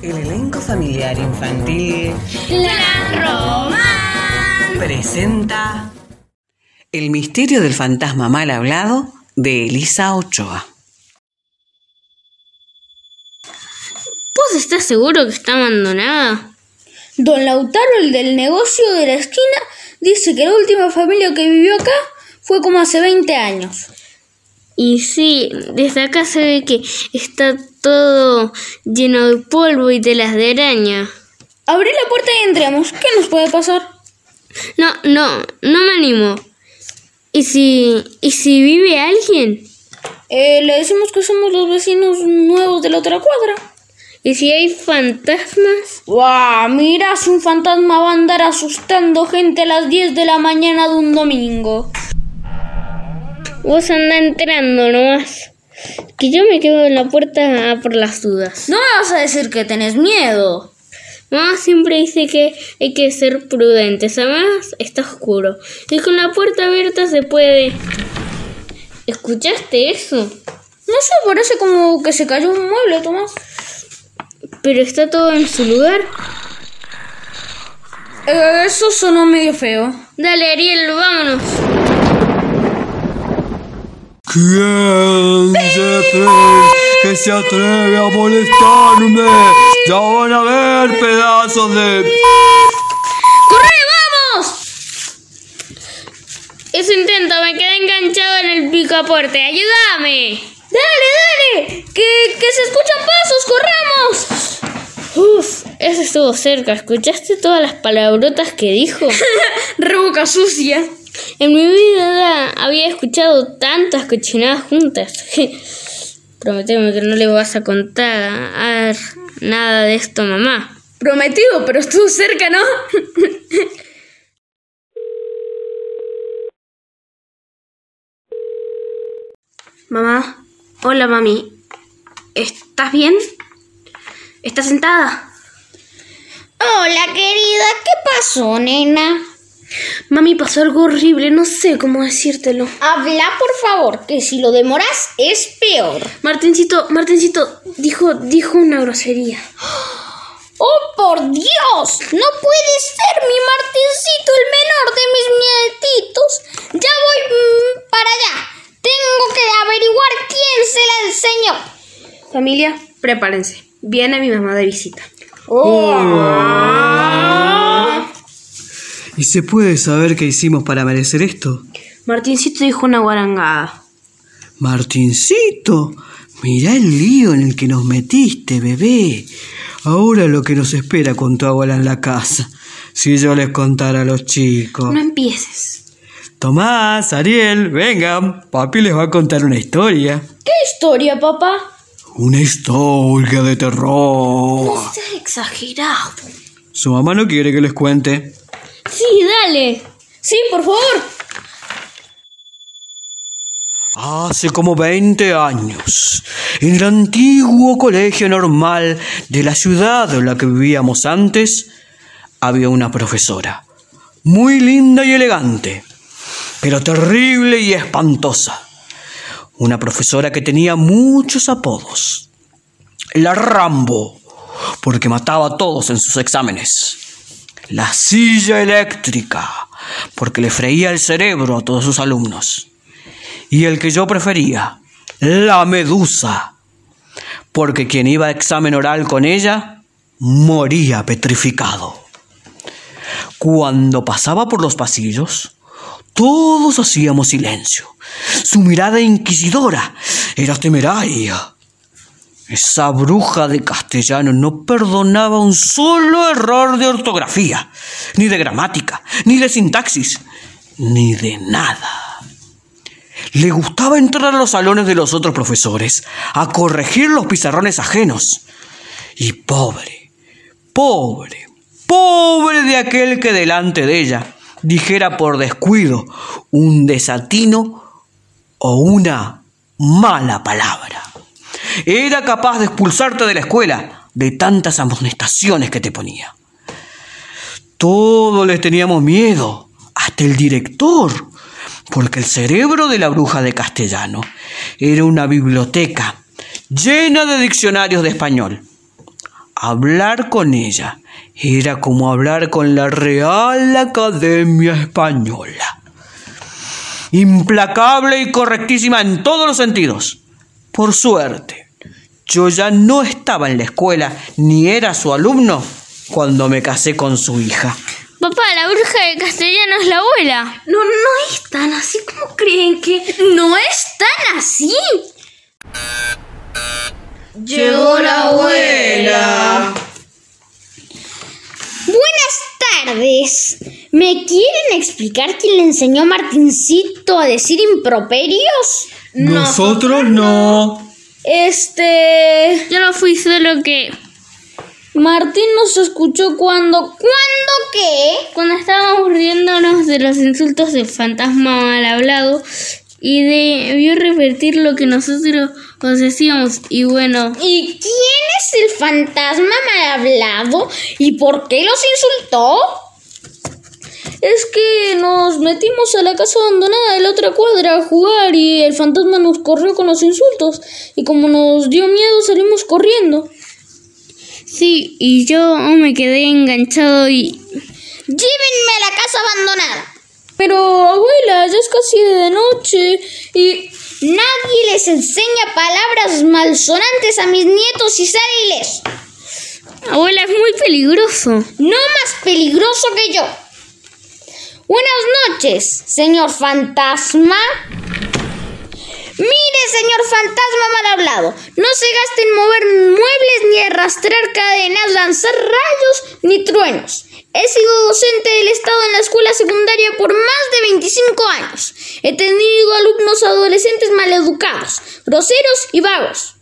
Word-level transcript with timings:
El 0.00 0.16
elenco 0.16 0.60
familiar 0.60 1.18
infantil 1.18 2.14
La 2.50 3.10
Román 3.20 4.78
presenta 4.78 5.92
El 6.92 7.10
misterio 7.10 7.60
del 7.60 7.74
fantasma 7.74 8.28
mal 8.28 8.48
hablado 8.52 9.12
de 9.34 9.66
Elisa 9.66 10.14
Ochoa. 10.14 10.64
¿Vos 14.36 14.54
estás 14.56 14.84
seguro 14.84 15.24
que 15.24 15.32
está 15.32 15.54
abandonada? 15.54 16.54
Don 17.16 17.44
Lautaro, 17.44 17.90
el 18.00 18.12
del 18.12 18.36
negocio 18.36 18.92
de 18.92 19.06
la 19.08 19.14
esquina, 19.14 19.58
dice 20.00 20.36
que 20.36 20.44
la 20.44 20.54
última 20.54 20.92
familia 20.92 21.34
que 21.34 21.50
vivió 21.50 21.74
acá 21.74 21.90
fue 22.40 22.60
como 22.60 22.78
hace 22.78 23.00
20 23.00 23.34
años. 23.34 23.86
Y 24.76 25.00
sí, 25.00 25.50
desde 25.74 26.02
acá 26.02 26.24
se 26.24 26.38
ve 26.38 26.64
que 26.64 26.82
está 27.12 27.56
todo 27.80 28.52
lleno 28.84 29.28
de 29.28 29.36
polvo 29.38 29.90
y 29.90 30.00
telas 30.00 30.34
de 30.34 30.50
araña. 30.50 31.08
Abrí 31.66 31.90
la 31.90 32.08
puerta 32.08 32.30
y 32.32 32.48
entremos. 32.48 32.92
¿Qué 32.92 33.06
nos 33.16 33.28
puede 33.28 33.50
pasar? 33.50 33.82
No, 34.76 34.92
no, 35.04 35.38
no 35.62 35.78
me 35.84 35.92
animo. 35.92 36.34
¿Y 37.32 37.44
si, 37.44 38.02
y 38.20 38.30
si 38.30 38.62
vive 38.62 38.98
alguien? 38.98 39.62
Eh, 40.30 40.62
le 40.62 40.78
decimos 40.78 41.12
que 41.12 41.22
somos 41.22 41.52
los 41.52 41.68
vecinos 41.68 42.18
nuevos 42.20 42.82
de 42.82 42.90
la 42.90 42.98
otra 42.98 43.20
cuadra. 43.20 43.54
¿Y 44.22 44.34
si 44.34 44.50
hay 44.50 44.68
fantasmas? 44.68 46.02
¡Guau! 46.06 46.68
Mira 46.70 47.16
si 47.16 47.30
un 47.30 47.40
fantasma 47.40 48.00
va 48.00 48.10
a 48.10 48.14
andar 48.14 48.42
asustando 48.42 49.26
gente 49.26 49.62
a 49.62 49.66
las 49.66 49.88
10 49.88 50.14
de 50.14 50.24
la 50.24 50.38
mañana 50.38 50.88
de 50.88 50.94
un 50.94 51.14
domingo. 51.14 51.90
Vos 53.62 53.90
anda 53.90 54.16
entrando 54.16 54.90
nomás. 54.90 55.52
Que 56.18 56.32
yo 56.32 56.42
me 56.50 56.58
quedo 56.58 56.84
en 56.84 56.94
la 56.94 57.04
puerta 57.04 57.78
por 57.82 57.94
las 57.94 58.22
dudas. 58.22 58.68
No 58.68 58.76
me 58.76 59.00
vas 59.00 59.12
a 59.12 59.18
decir 59.18 59.50
que 59.50 59.64
tenés 59.64 59.94
miedo. 59.94 60.72
Mamá 61.30 61.56
siempre 61.56 61.96
dice 61.96 62.26
que 62.26 62.54
hay 62.80 62.94
que 62.94 63.10
ser 63.10 63.48
prudentes. 63.48 64.18
Además, 64.18 64.74
está 64.78 65.02
oscuro. 65.02 65.58
Y 65.90 65.98
con 66.00 66.16
la 66.16 66.32
puerta 66.32 66.66
abierta 66.66 67.06
se 67.06 67.22
puede. 67.22 67.72
¿Escuchaste 69.06 69.90
eso? 69.90 70.16
No 70.16 70.94
sé, 71.00 71.12
parece 71.26 71.58
como 71.58 72.02
que 72.02 72.12
se 72.12 72.26
cayó 72.26 72.50
un 72.50 72.68
mueble, 72.68 73.00
Tomás. 73.02 73.32
Pero 74.62 74.80
está 74.80 75.10
todo 75.10 75.32
en 75.32 75.46
su 75.46 75.64
lugar. 75.66 76.00
Eh, 78.26 78.62
eso 78.66 78.90
sonó 78.90 79.24
medio 79.26 79.54
feo. 79.54 79.94
Dale, 80.16 80.52
Ariel, 80.52 80.94
vámonos. 80.94 81.42
¿Quién 84.32 85.52
se 85.54 85.77
atreve, 86.08 86.62
que 87.02 87.16
se 87.16 87.32
atreve 87.32 87.96
a 87.96 88.08
molestarme? 88.08 89.28
Ya 89.86 89.98
van 89.98 90.32
a 90.32 90.42
ver 90.42 91.00
pedazos 91.00 91.74
de... 91.74 92.04
¡Corre, 93.48 93.68
vamos! 94.34 94.46
Eso 96.72 96.92
intento, 96.92 97.34
me 97.42 97.54
quedé 97.54 97.76
enganchado 97.76 98.38
en 98.38 98.50
el 98.50 98.70
picaporte. 98.70 99.42
¡Ayúdame! 99.42 100.40
¡Dale, 100.70 101.08
dale! 101.18 101.84
¡Que, 101.94 102.36
que 102.38 102.52
se 102.52 102.62
escuchan 102.62 103.06
pasos! 103.06 103.44
¡Corramos! 103.46 104.58
Uf, 105.16 105.64
eso 105.78 106.02
estuvo 106.02 106.32
cerca. 106.34 106.72
¿Escuchaste 106.72 107.36
todas 107.36 107.60
las 107.60 107.74
palabrotas 107.74 108.52
que 108.52 108.70
dijo? 108.72 109.08
Rebuca 109.78 110.26
sucia. 110.26 110.84
En 111.40 111.54
mi 111.54 111.66
vida 111.66 112.50
había 112.50 112.86
escuchado 112.88 113.56
tantas 113.56 114.04
cochinadas 114.04 114.62
juntas. 114.68 115.24
Prometeme 116.40 116.92
que 116.92 117.00
no 117.00 117.16
le 117.16 117.26
vas 117.26 117.56
a 117.56 117.64
contar 117.64 118.94
nada 119.40 119.82
de 119.82 119.94
esto, 119.94 120.22
mamá. 120.24 120.76
Prometido, 120.98 121.64
pero 121.66 121.80
estuvo 121.80 122.08
cerca, 122.08 122.50
¿no? 122.50 122.58
Mamá, 129.90 130.44
hola 130.82 131.06
mami. 131.06 131.50
¿Estás 132.34 132.92
bien? 132.92 133.14
¿Estás 134.42 134.66
sentada? 134.66 135.32
Hola, 136.60 137.06
querida. 137.06 137.64
¿Qué 137.84 137.90
pasó, 138.04 138.58
nena? 138.58 139.27
Mami, 140.08 140.34
pasó 140.34 140.62
algo 140.62 140.84
horrible, 140.84 141.30
no 141.30 141.44
sé 141.44 141.78
cómo 141.78 142.02
decírtelo. 142.02 142.66
Habla, 142.80 143.24
por 143.38 143.50
favor, 143.62 144.06
que 144.06 144.20
si 144.20 144.40
lo 144.40 144.50
demoras 144.50 145.10
es 145.18 145.56
peor. 145.60 146.02
Martincito, 146.22 146.86
Martincito 146.90 147.60
dijo, 147.76 148.14
dijo 148.14 148.58
una 148.58 148.80
grosería. 148.80 149.38
¡Oh, 150.60 150.80
por 150.96 151.20
Dios! 151.20 151.98
No 152.12 152.26
puede 152.42 152.74
ser 152.80 153.22
mi 153.22 153.38
Martincito, 153.46 154.32
el 154.34 154.46
menor 154.58 154.86
de 154.96 155.04
mis 155.14 155.26
nietitos. 155.38 156.30
Ya 156.72 156.94
voy 157.04 157.20
mm, 157.38 157.88
para 157.90 158.10
allá. 158.10 158.48
Tengo 158.82 159.34
que 159.34 159.44
averiguar 159.64 160.12
quién 160.28 160.66
se 160.66 160.80
la 160.80 160.96
enseñó. 161.08 161.54
Familia, 162.32 162.80
prepárense. 163.00 163.64
Viene 163.80 164.20
mi 164.20 164.30
mamá 164.30 164.54
de 164.54 164.64
visita. 164.64 165.02
¿Y 169.18 169.24
se 169.24 169.42
puede 169.42 169.76
saber 169.76 170.14
qué 170.14 170.26
hicimos 170.26 170.62
para 170.62 170.84
merecer 170.84 171.22
esto? 171.22 171.64
Martincito 172.06 172.64
dijo 172.64 172.86
una 172.86 173.00
guarangada. 173.00 173.82
Martincito, 174.60 175.92
mirá 176.44 176.76
el 176.76 176.88
lío 176.88 177.34
en 177.34 177.42
el 177.42 177.56
que 177.56 177.66
nos 177.66 177.84
metiste, 177.84 178.60
bebé. 178.60 179.26
Ahora 179.82 180.28
lo 180.28 180.42
que 180.42 180.54
nos 180.54 180.72
espera 180.72 181.16
con 181.16 181.36
tu 181.36 181.46
abuela 181.46 181.74
en 181.74 181.84
la 181.84 182.00
casa. 182.00 182.48
Si 182.92 183.18
yo 183.18 183.34
les 183.34 183.48
contara 183.48 184.02
a 184.02 184.04
los 184.04 184.24
chicos. 184.24 184.94
No 184.94 185.00
empieces. 185.00 185.96
Tomás, 186.38 187.12
Ariel, 187.12 187.70
vengan. 187.70 188.48
Papi 188.48 188.82
les 188.82 188.94
va 188.94 189.04
a 189.04 189.10
contar 189.10 189.44
una 189.44 189.58
historia. 189.58 190.22
¿Qué 190.44 190.52
historia, 190.72 191.18
papá? 191.18 191.56
Una 192.14 192.40
historia 192.40 193.42
de 193.42 193.56
terror. 193.56 194.76
No 194.76 194.92
seas 194.92 195.14
exagerado. 195.20 196.12
Su 196.70 196.92
mamá 196.92 197.14
no 197.14 197.26
quiere 197.26 197.50
que 197.52 197.60
les 197.60 197.72
cuente. 197.72 198.37
Sí, 198.90 199.04
dale. 199.24 199.82
Sí, 200.20 200.36
por 200.50 200.60
favor. 200.60 201.18
Hace 203.94 204.50
como 204.50 204.76
20 204.76 205.34
años, 205.34 206.22
en 206.60 206.76
el 206.76 206.84
antiguo 206.84 207.76
colegio 207.78 208.28
normal 208.28 208.98
de 209.28 209.42
la 209.42 209.54
ciudad 209.54 210.14
en 210.14 210.26
la 210.26 210.36
que 210.36 210.46
vivíamos 210.46 211.04
antes, 211.04 211.70
había 212.40 212.68
una 212.68 212.92
profesora, 212.92 213.64
muy 214.22 214.60
linda 214.60 215.04
y 215.04 215.12
elegante, 215.12 215.82
pero 216.60 216.80
terrible 216.80 217.58
y 217.58 217.72
espantosa. 217.72 218.62
Una 219.56 219.80
profesora 219.80 220.30
que 220.30 220.42
tenía 220.42 220.76
muchos 220.76 221.48
apodos. 221.48 222.30
La 223.14 223.34
Rambo, 223.34 224.20
porque 224.80 225.08
mataba 225.08 225.46
a 225.46 225.56
todos 225.56 225.90
en 225.90 225.98
sus 225.98 226.16
exámenes. 226.18 227.07
La 227.70 227.92
silla 227.92 228.62
eléctrica, 228.62 229.68
porque 230.14 230.40
le 230.40 230.50
freía 230.50 230.90
el 230.90 230.98
cerebro 230.98 231.58
a 231.58 231.60
todos 231.60 231.84
sus 231.84 231.98
alumnos 231.98 232.68
y 233.50 233.64
el 233.64 233.78
que 233.78 233.90
yo 233.90 234.06
prefería, 234.06 234.80
la 235.20 235.64
medusa, 235.64 236.54
porque 237.52 237.86
quien 237.86 238.06
iba 238.06 238.26
a 238.26 238.30
examen 238.30 238.74
oral 238.74 239.06
con 239.06 239.24
ella 239.24 239.82
moría 240.18 241.04
petrificado. 241.04 242.04
Cuando 243.38 244.04
pasaba 244.04 244.48
por 244.48 244.60
los 244.60 244.74
pasillos, 244.74 245.56
todos 246.12 246.78
hacíamos 246.78 247.28
silencio. 247.28 247.86
Su 248.44 248.60
mirada 248.60 249.00
inquisidora 249.00 249.94
era 250.36 250.54
temeraria. 250.56 251.54
Esa 252.48 252.90
bruja 252.90 253.46
de 253.46 253.62
castellano 253.62 254.32
no 254.32 254.64
perdonaba 254.64 255.38
un 255.38 255.54
solo 255.54 256.30
error 256.30 256.78
de 256.78 256.86
ortografía, 256.86 257.70
ni 258.16 258.28
de 258.28 258.38
gramática, 258.38 259.02
ni 259.26 259.36
de 259.36 259.50
sintaxis, 259.50 260.20
ni 260.78 261.14
de 261.14 261.36
nada. 261.38 262.08
Le 263.32 263.50
gustaba 263.50 263.98
entrar 263.98 264.34
a 264.34 264.38
los 264.38 264.50
salones 264.50 264.86
de 264.86 264.94
los 264.94 265.12
otros 265.12 265.34
profesores 265.34 266.04
a 266.32 266.48
corregir 266.48 267.10
los 267.10 267.26
pizarrones 267.26 267.78
ajenos. 267.78 268.42
Y 269.16 269.32
pobre, 269.32 270.12
pobre, 270.72 271.46
pobre 271.86 272.62
de 272.62 272.76
aquel 272.76 273.20
que 273.20 273.32
delante 273.32 273.84
de 273.84 274.00
ella 274.00 274.36
dijera 274.62 275.16
por 275.16 275.36
descuido 275.36 276.06
un 276.50 276.86
desatino 276.86 277.82
o 278.58 278.76
una 278.76 279.42
mala 279.78 280.42
palabra. 280.42 281.07
Era 281.84 282.24
capaz 282.24 282.58
de 282.58 282.66
expulsarte 282.66 283.26
de 283.26 283.34
la 283.34 283.40
escuela 283.40 284.08
de 284.14 284.32
tantas 284.32 284.80
amonestaciones 284.80 285.70
que 285.70 285.80
te 285.80 285.92
ponía. 285.92 286.34
Todos 287.76 288.46
les 288.46 288.60
teníamos 288.60 289.02
miedo, 289.02 289.68
hasta 289.94 290.24
el 290.24 290.36
director, 290.36 291.12
porque 291.90 292.20
el 292.20 292.24
cerebro 292.24 292.88
de 292.88 292.98
la 292.98 293.08
bruja 293.08 293.42
de 293.42 293.52
castellano 293.52 294.20
era 294.78 295.04
una 295.04 295.26
biblioteca 295.26 296.16
llena 296.68 297.24
de 297.24 297.38
diccionarios 297.38 298.02
de 298.02 298.10
español. 298.10 298.62
Hablar 299.54 300.28
con 300.28 300.54
ella 300.54 300.98
era 301.34 301.80
como 301.80 302.12
hablar 302.12 302.50
con 302.50 302.74
la 302.74 302.88
Real 302.88 303.76
Academia 303.76 304.74
Española. 304.74 305.80
Implacable 307.10 308.20
y 308.22 308.32
correctísima 308.32 309.00
en 309.00 309.22
todos 309.22 309.46
los 309.46 309.56
sentidos. 309.56 310.20
Por 310.72 310.92
suerte, 310.92 311.67
yo 312.28 312.50
ya 312.50 312.70
no 312.70 313.02
estaba 313.02 313.48
en 313.50 313.56
la 313.56 313.64
escuela 313.64 314.12
ni 314.36 314.68
era 314.68 314.92
su 314.92 315.12
alumno 315.14 315.64
cuando 316.10 316.48
me 316.48 316.62
casé 316.62 316.94
con 316.94 317.16
su 317.16 317.40
hija. 317.40 317.74
Papá, 318.20 318.42
la 318.54 318.66
bruja 318.68 319.06
de 319.06 319.16
castellano 319.18 319.76
es 319.80 319.86
la 319.86 319.98
abuela. 319.98 320.62
No, 320.66 320.84
no 320.84 320.90
es 321.30 321.42
tan 321.50 321.72
así 321.72 321.98
como 322.04 322.36
creen 322.36 322.80
que. 322.80 323.14
No 323.34 323.56
es 323.56 323.86
tan 323.98 324.38
así. 324.38 324.74
Llegó 327.44 327.98
la 328.00 328.28
abuela. 328.28 329.74
Buenas 331.86 332.84
tardes. 332.84 333.58
¿Me 333.92 334.26
quieren 334.26 334.72
explicar 334.72 335.38
quién 335.38 335.56
le 335.58 335.62
enseñó 335.62 336.02
a 336.02 336.06
Martincito 336.06 337.18
a 337.18 337.26
decir 337.26 337.60
improperios? 337.60 338.88
Nosotros 339.14 340.04
no. 340.04 340.87
Este... 341.30 342.66
Yo 342.70 342.80
no 342.80 342.94
fui 342.94 343.14
solo 343.14 343.62
que 343.62 343.90
Martín 344.94 345.44
nos 345.56 345.76
escuchó 345.76 346.38
cuando... 346.38 346.78
¿Cuándo 346.80 347.52
qué? 347.72 348.32
cuando 348.32 348.54
estábamos 348.54 349.10
riéndonos 349.10 349.86
de 349.86 349.98
los 349.98 350.16
insultos 350.16 350.72
del 350.72 350.86
fantasma 350.86 351.60
mal 351.60 351.84
hablado 351.84 352.42
y 353.00 353.22
debió 353.22 353.94
repetir 353.94 354.56
lo 354.56 354.74
que 354.74 354.86
nosotros 354.86 355.50
os 355.82 355.98
decíamos 355.98 356.62
y 356.70 356.84
bueno, 356.84 357.32
¿Y 357.40 357.78
quién 357.78 358.24
es 358.38 358.54
el 358.54 358.76
fantasma 358.78 359.44
mal 359.44 360.00
hablado? 360.00 360.70
¿Y 360.98 361.12
por 361.18 361.46
qué 361.46 361.62
los 361.62 361.78
insultó? 361.94 362.58
Es 364.20 364.46
que 364.46 364.96
nos 364.96 365.38
metimos 365.38 365.94
a 365.94 366.02
la 366.02 366.16
casa 366.16 366.38
abandonada 366.40 366.94
de 366.94 367.00
la 367.00 367.10
otra 367.10 367.32
cuadra 367.32 367.76
a 367.76 367.84
jugar 367.84 368.34
y 368.34 368.62
el 368.62 368.74
fantasma 368.74 369.18
nos 369.18 369.38
corrió 369.38 369.74
con 369.74 369.86
los 369.86 370.02
insultos. 370.02 370.60
Y 370.96 371.04
como 371.04 371.28
nos 371.28 371.70
dio 371.70 371.86
miedo 371.86 372.22
salimos 372.22 372.64
corriendo. 372.64 373.28
sí, 374.46 374.96
y 374.98 375.24
yo 375.26 375.56
me 375.56 375.94
quedé 375.94 376.24
enganchado 376.24 377.08
y 377.08 377.40
Llévenme 378.08 378.72
a 378.74 378.90
la 378.90 378.96
casa 378.96 379.18
abandonada. 379.20 379.94
Pero, 380.38 380.56
abuela, 380.56 381.46
ya 381.46 381.58
es 381.58 381.68
casi 381.68 382.02
de 382.02 382.30
noche 382.30 383.00
y 383.34 383.70
nadie 384.00 384.72
les 384.72 384.88
enseña 384.88 385.54
palabras 385.54 386.22
malsonantes 386.22 387.18
a 387.18 387.26
mis 387.26 387.44
nietos 387.44 388.00
y 388.00 388.06
sale 388.06 388.62
abuela 389.90 390.22
es 390.22 390.30
muy 390.30 390.52
peligroso. 390.58 391.30
No 391.58 391.76
más 391.76 392.14
peligroso 392.24 392.88
que 392.94 393.12
yo. 393.12 393.26
Buenas 394.68 395.30
noches, 395.30 395.82
señor 395.86 396.30
fantasma. 396.30 397.40
Mire, 399.16 399.60
señor 399.70 400.02
fantasma 400.04 400.68
mal 400.74 400.86
hablado, 400.92 401.34
no 401.56 401.68
se 401.72 401.86
gaste 401.90 402.22
en 402.22 402.34
mover 402.34 402.66
muebles 402.66 403.40
ni 403.50 403.60
arrastrar 403.60 404.32
cadenas, 404.34 404.90
lanzar 404.90 405.34
rayos 405.34 406.18
ni 406.20 406.44
truenos. 406.44 407.06
He 407.32 407.48
sido 407.48 407.82
docente 407.84 408.28
del 408.28 408.48
Estado 408.48 408.84
en 408.84 408.92
la 408.92 408.98
escuela 408.98 409.32
secundaria 409.32 409.92
por 409.96 410.12
más 410.12 410.50
de 410.52 410.60
25 410.72 411.28
años. 411.28 411.74
He 412.02 412.14
tenido 412.14 412.74
alumnos 412.74 413.22
adolescentes 413.22 413.90
maleducados, 413.92 414.82
groseros 415.06 415.68
y 415.72 415.80
vagos. 415.80 416.34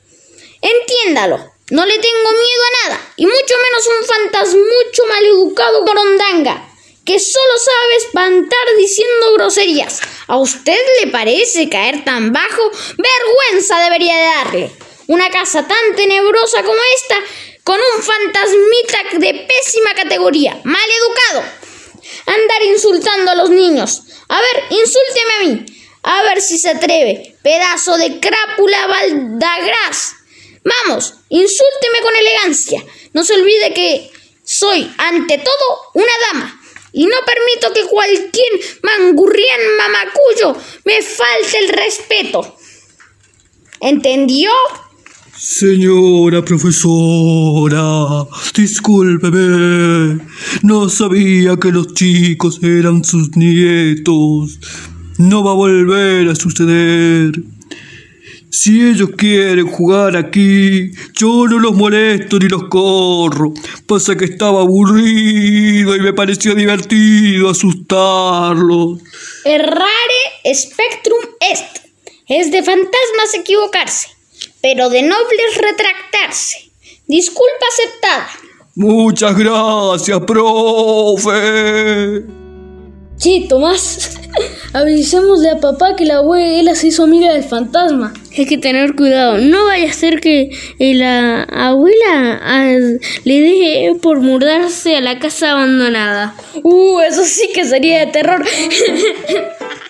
Entiéndalo, 0.62 1.52
no 1.70 1.86
le 1.86 1.98
tengo 1.98 2.30
miedo 2.32 2.62
a 2.64 2.88
nada, 2.88 3.12
y 3.14 3.24
mucho 3.24 3.54
menos 3.62 3.86
un 3.86 4.04
fantasmucho 4.04 5.06
maleducado 5.06 5.84
corondanga, 5.84 6.72
que 7.06 7.20
solo 7.20 7.52
sabe 7.56 7.96
espantar 7.96 8.66
diciendo 8.76 9.32
groserías. 9.34 10.00
¿A 10.26 10.36
usted 10.38 10.76
le 11.00 11.10
parece 11.10 11.68
caer 11.68 12.04
tan 12.04 12.32
bajo? 12.32 12.70
Vergüenza 12.98 13.80
debería 13.80 14.16
de 14.16 14.22
darle. 14.24 14.72
Una 15.06 15.30
casa 15.30 15.66
tan 15.66 15.94
tenebrosa 15.94 16.64
como 16.64 16.78
esta, 16.96 17.16
con 17.62 17.78
un 17.78 18.02
fantasmita 18.02 19.18
de 19.18 19.46
pésima 19.46 19.94
categoría, 19.94 20.60
maleducado. 20.64 21.44
Andar 22.26 22.62
insultando 22.64 23.30
a 23.30 23.36
los 23.36 23.50
niños. 23.50 24.02
A 24.28 24.40
ver, 24.40 24.64
insúlteme 24.70 25.32
a 25.32 25.44
mí. 25.44 25.66
A 26.02 26.22
ver 26.22 26.40
si 26.40 26.58
se 26.58 26.70
atreve. 26.70 27.36
Pedazo 27.42 27.96
de 27.98 28.18
crápula 28.18 28.86
baldagras. 28.88 30.14
Vamos, 30.64 31.14
insúlteme 31.28 32.00
con 32.02 32.16
elegancia. 32.16 32.84
No 33.12 33.22
se 33.24 33.34
olvide 33.34 33.72
que 33.72 34.10
soy, 34.42 34.92
ante 34.98 35.38
todo, 35.38 35.80
una 35.94 36.12
dama. 36.32 36.62
Y 36.96 37.04
no 37.04 37.16
permito 37.26 37.74
que 37.74 37.86
cualquier 37.90 38.52
mangurrián 38.82 39.60
mamacuyo 39.76 40.58
me 40.86 41.02
falte 41.02 41.58
el 41.58 41.68
respeto. 41.68 42.56
¿Entendió? 43.82 44.50
Señora 45.36 46.42
profesora, 46.42 48.26
discúlpeme. 48.54 50.24
No 50.62 50.88
sabía 50.88 51.58
que 51.58 51.70
los 51.70 51.92
chicos 51.92 52.60
eran 52.62 53.04
sus 53.04 53.36
nietos. 53.36 54.58
No 55.18 55.44
va 55.44 55.50
a 55.50 55.54
volver 55.54 56.30
a 56.30 56.34
suceder. 56.34 57.32
Si 58.50 58.80
ellos 58.80 59.10
quieren 59.16 59.66
jugar 59.66 60.16
aquí, 60.16 60.90
yo 61.14 61.46
no 61.46 61.58
los 61.58 61.74
molesto 61.74 62.38
ni 62.38 62.48
los 62.48 62.68
corro. 62.68 63.52
Pasa 63.86 64.16
que 64.16 64.24
estaba 64.24 64.60
aburrido 64.60 65.94
y 65.94 66.00
me 66.00 66.12
pareció 66.12 66.54
divertido 66.54 67.50
asustarlos. 67.50 69.00
Errare 69.44 70.54
spectrum 70.54 71.20
est. 71.52 71.86
Es 72.28 72.50
de 72.50 72.62
fantasmas 72.62 73.34
equivocarse, 73.34 74.08
pero 74.60 74.90
de 74.90 75.02
nobles 75.02 75.56
retractarse. 75.56 76.70
Disculpa 77.06 77.66
aceptada. 77.72 78.28
Muchas 78.74 79.36
gracias, 79.36 80.20
profe. 80.20 82.45
Che, 83.18 83.46
Tomás, 83.48 84.18
avisémosle 84.74 85.50
a 85.50 85.58
papá 85.58 85.96
que 85.96 86.04
la 86.04 86.18
abuela 86.18 86.74
se 86.74 86.88
hizo 86.88 87.04
amiga 87.04 87.32
del 87.32 87.44
fantasma. 87.44 88.12
Hay 88.36 88.44
que 88.44 88.58
tener 88.58 88.94
cuidado, 88.94 89.38
no 89.38 89.64
vaya 89.64 89.88
a 89.88 89.92
ser 89.94 90.20
que 90.20 90.50
eh, 90.78 90.94
la 90.94 91.44
abuela 91.44 92.50
le 93.24 93.40
dé 93.40 93.96
por 94.02 94.20
mudarse 94.20 94.96
a 94.96 95.00
la 95.00 95.18
casa 95.18 95.52
abandonada. 95.52 96.34
Uh, 96.62 97.00
eso 97.00 97.24
sí 97.24 97.48
que 97.54 97.64
sería 97.64 98.00
de 98.00 98.12
terror. 98.12 98.44